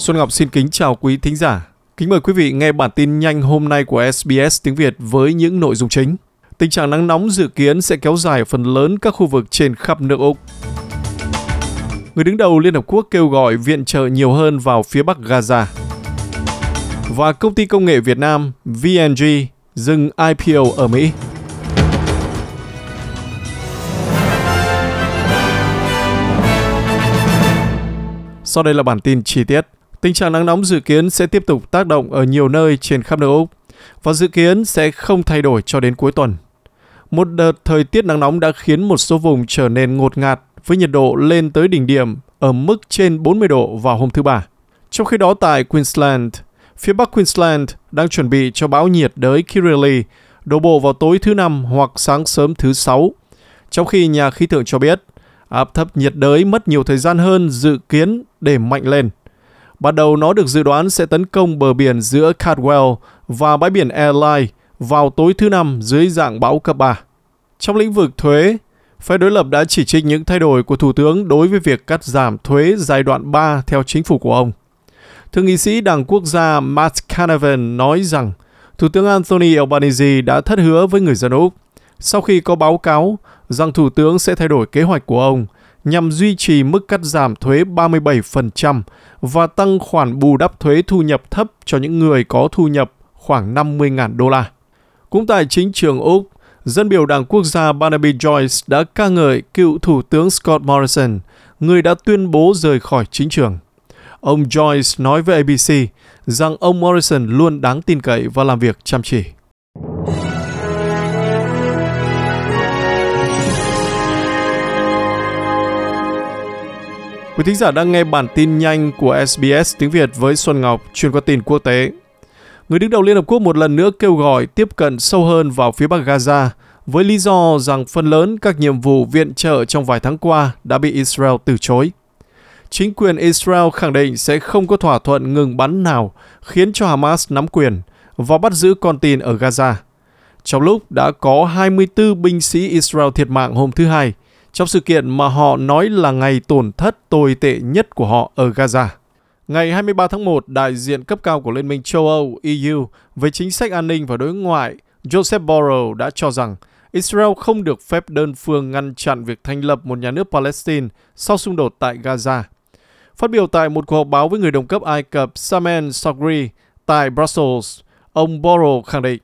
[0.00, 1.68] Xuân Ngọc xin kính chào quý thính giả.
[1.96, 5.34] Kính mời quý vị nghe bản tin nhanh hôm nay của SBS tiếng Việt với
[5.34, 6.16] những nội dung chính.
[6.58, 9.74] Tình trạng nắng nóng dự kiến sẽ kéo dài phần lớn các khu vực trên
[9.74, 10.38] khắp nước Úc.
[12.14, 15.18] Người đứng đầu Liên Hợp Quốc kêu gọi viện trợ nhiều hơn vào phía bắc
[15.18, 15.64] Gaza.
[17.16, 19.24] Và công ty công nghệ Việt Nam VNG
[19.74, 21.10] dừng IPO ở Mỹ.
[28.44, 29.66] Sau đây là bản tin chi tiết.
[30.00, 33.02] Tình trạng nắng nóng dự kiến sẽ tiếp tục tác động ở nhiều nơi trên
[33.02, 33.50] khắp nước Úc
[34.02, 36.36] và dự kiến sẽ không thay đổi cho đến cuối tuần.
[37.10, 40.40] Một đợt thời tiết nắng nóng đã khiến một số vùng trở nên ngột ngạt
[40.66, 44.22] với nhiệt độ lên tới đỉnh điểm ở mức trên 40 độ vào hôm thứ
[44.22, 44.46] Ba.
[44.90, 46.34] Trong khi đó tại Queensland,
[46.78, 50.02] phía bắc Queensland đang chuẩn bị cho bão nhiệt đới Kirrily
[50.44, 53.10] đổ bộ vào tối thứ Năm hoặc sáng sớm thứ Sáu.
[53.70, 55.02] Trong khi nhà khí tượng cho biết,
[55.48, 59.10] áp thấp nhiệt đới mất nhiều thời gian hơn dự kiến để mạnh lên.
[59.80, 62.96] Ban đầu nó được dự đoán sẽ tấn công bờ biển giữa Caldwell
[63.28, 64.46] và bãi biển Airline
[64.78, 67.00] vào tối thứ Năm dưới dạng bão cấp 3.
[67.58, 68.56] Trong lĩnh vực thuế,
[69.00, 71.86] phe đối lập đã chỉ trích những thay đổi của Thủ tướng đối với việc
[71.86, 74.52] cắt giảm thuế giai đoạn 3 theo chính phủ của ông.
[75.32, 78.32] Thượng nghị sĩ Đảng Quốc gia Matt Canavan nói rằng
[78.78, 81.54] Thủ tướng Anthony Albanese đã thất hứa với người dân Úc
[81.98, 85.46] sau khi có báo cáo rằng Thủ tướng sẽ thay đổi kế hoạch của ông
[85.84, 88.82] nhằm duy trì mức cắt giảm thuế 37%
[89.20, 92.92] và tăng khoản bù đắp thuế thu nhập thấp cho những người có thu nhập
[93.12, 94.50] khoảng 50.000 đô la.
[95.10, 96.28] Cũng tại chính trường Úc,
[96.64, 101.18] dân biểu Đảng Quốc gia Barnaby Joyce đã ca ngợi cựu Thủ tướng Scott Morrison,
[101.60, 103.58] người đã tuyên bố rời khỏi chính trường.
[104.20, 105.74] Ông Joyce nói với ABC
[106.26, 109.24] rằng ông Morrison luôn đáng tin cậy và làm việc chăm chỉ.
[117.40, 120.82] Quý thính giả đang nghe bản tin nhanh của SBS tiếng Việt với Xuân Ngọc,
[120.94, 121.90] chuyên qua tin quốc tế.
[122.68, 125.50] Người đứng đầu Liên Hợp Quốc một lần nữa kêu gọi tiếp cận sâu hơn
[125.50, 126.48] vào phía bắc Gaza
[126.86, 130.50] với lý do rằng phần lớn các nhiệm vụ viện trợ trong vài tháng qua
[130.64, 131.92] đã bị Israel từ chối.
[132.70, 136.12] Chính quyền Israel khẳng định sẽ không có thỏa thuận ngừng bắn nào
[136.42, 137.80] khiến cho Hamas nắm quyền
[138.16, 139.74] và bắt giữ con tin ở Gaza.
[140.44, 144.12] Trong lúc đã có 24 binh sĩ Israel thiệt mạng hôm thứ Hai,
[144.52, 148.32] trong sự kiện mà họ nói là ngày tổn thất tồi tệ nhất của họ
[148.34, 148.86] ở Gaza.
[149.48, 153.30] Ngày 23 tháng 1, đại diện cấp cao của Liên minh châu Âu EU về
[153.30, 156.56] chính sách an ninh và đối ngoại Joseph Borrell đã cho rằng
[156.92, 160.88] Israel không được phép đơn phương ngăn chặn việc thành lập một nhà nước Palestine
[161.16, 162.42] sau xung đột tại Gaza.
[163.16, 166.48] Phát biểu tại một cuộc họp báo với người đồng cấp Ai Cập Samen Sogri
[166.86, 167.80] tại Brussels,
[168.12, 169.18] ông Borrell khẳng định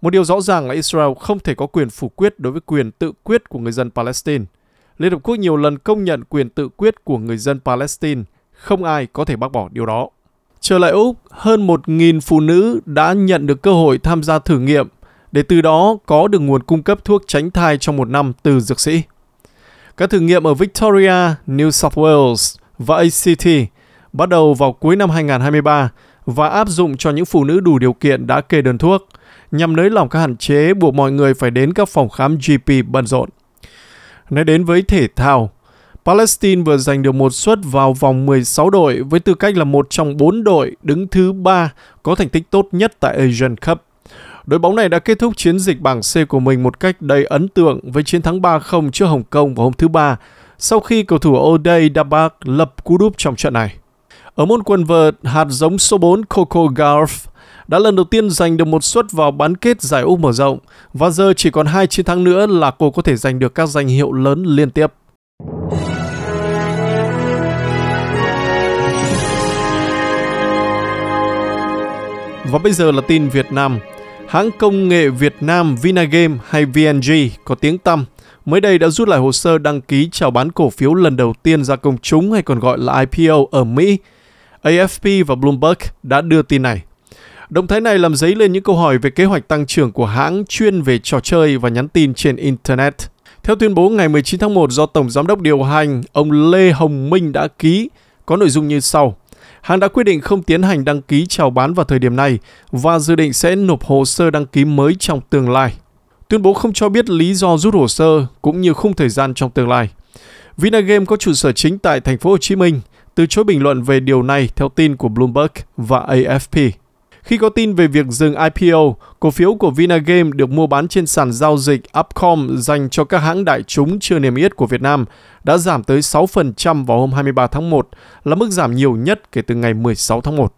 [0.00, 2.90] một điều rõ ràng là Israel không thể có quyền phủ quyết đối với quyền
[2.90, 4.44] tự quyết của người dân Palestine–
[4.98, 8.22] Liên Hợp Quốc nhiều lần công nhận quyền tự quyết của người dân Palestine,
[8.52, 10.08] không ai có thể bác bỏ điều đó.
[10.60, 14.58] Trở lại Úc, hơn 1.000 phụ nữ đã nhận được cơ hội tham gia thử
[14.58, 14.88] nghiệm
[15.32, 18.60] để từ đó có được nguồn cung cấp thuốc tránh thai trong một năm từ
[18.60, 19.02] dược sĩ.
[19.96, 23.72] Các thử nghiệm ở Victoria, New South Wales và ACT
[24.12, 25.90] bắt đầu vào cuối năm 2023
[26.26, 29.08] và áp dụng cho những phụ nữ đủ điều kiện đã kê đơn thuốc
[29.50, 32.72] nhằm nới lỏng các hạn chế buộc mọi người phải đến các phòng khám GP
[32.88, 33.28] bận rộn.
[34.30, 35.50] Nói đến với thể thao,
[36.04, 39.86] Palestine vừa giành được một suất vào vòng 16 đội với tư cách là một
[39.90, 41.72] trong bốn đội đứng thứ ba
[42.02, 43.78] có thành tích tốt nhất tại Asian Cup.
[44.46, 47.24] Đội bóng này đã kết thúc chiến dịch bảng C của mình một cách đầy
[47.24, 50.16] ấn tượng với chiến thắng 3-0 trước Hồng Kông vào hôm thứ Ba
[50.58, 53.74] sau khi cầu thủ O'Day Dabak lập cú đúp trong trận này.
[54.34, 57.26] Ở môn quần vợt, hạt giống số 4 Coco Gauff
[57.68, 60.58] đã lần đầu tiên giành được một suất vào bán kết giải U mở rộng
[60.92, 63.66] và giờ chỉ còn hai chiến thắng nữa là cô có thể giành được các
[63.66, 64.92] danh hiệu lớn liên tiếp.
[72.50, 73.78] Và bây giờ là tin Việt Nam.
[74.28, 77.12] Hãng công nghệ Việt Nam Vinagame hay VNG
[77.44, 78.04] có tiếng tăm
[78.44, 81.34] mới đây đã rút lại hồ sơ đăng ký chào bán cổ phiếu lần đầu
[81.42, 83.98] tiên ra công chúng hay còn gọi là IPO ở Mỹ.
[84.62, 86.82] AFP và Bloomberg đã đưa tin này.
[87.50, 90.06] Động thái này làm dấy lên những câu hỏi về kế hoạch tăng trưởng của
[90.06, 92.94] hãng chuyên về trò chơi và nhắn tin trên Internet.
[93.42, 96.72] Theo tuyên bố ngày 19 tháng 1 do Tổng Giám đốc điều hành, ông Lê
[96.72, 97.88] Hồng Minh đã ký,
[98.26, 99.16] có nội dung như sau.
[99.60, 102.38] Hãng đã quyết định không tiến hành đăng ký chào bán vào thời điểm này
[102.72, 105.74] và dự định sẽ nộp hồ sơ đăng ký mới trong tương lai.
[106.28, 109.34] Tuyên bố không cho biết lý do rút hồ sơ cũng như khung thời gian
[109.34, 109.90] trong tương lai.
[110.56, 112.80] Vinagame có trụ sở chính tại thành phố Hồ Chí Minh,
[113.14, 116.70] từ chối bình luận về điều này theo tin của Bloomberg và AFP.
[117.28, 121.06] Khi có tin về việc dừng IPO, cổ phiếu của Vinagame được mua bán trên
[121.06, 124.82] sàn giao dịch Upcom dành cho các hãng đại chúng chưa niêm yết của Việt
[124.82, 125.04] Nam
[125.44, 127.88] đã giảm tới 6% vào hôm 23 tháng 1,
[128.24, 130.52] là mức giảm nhiều nhất kể từ ngày 16 tháng 1.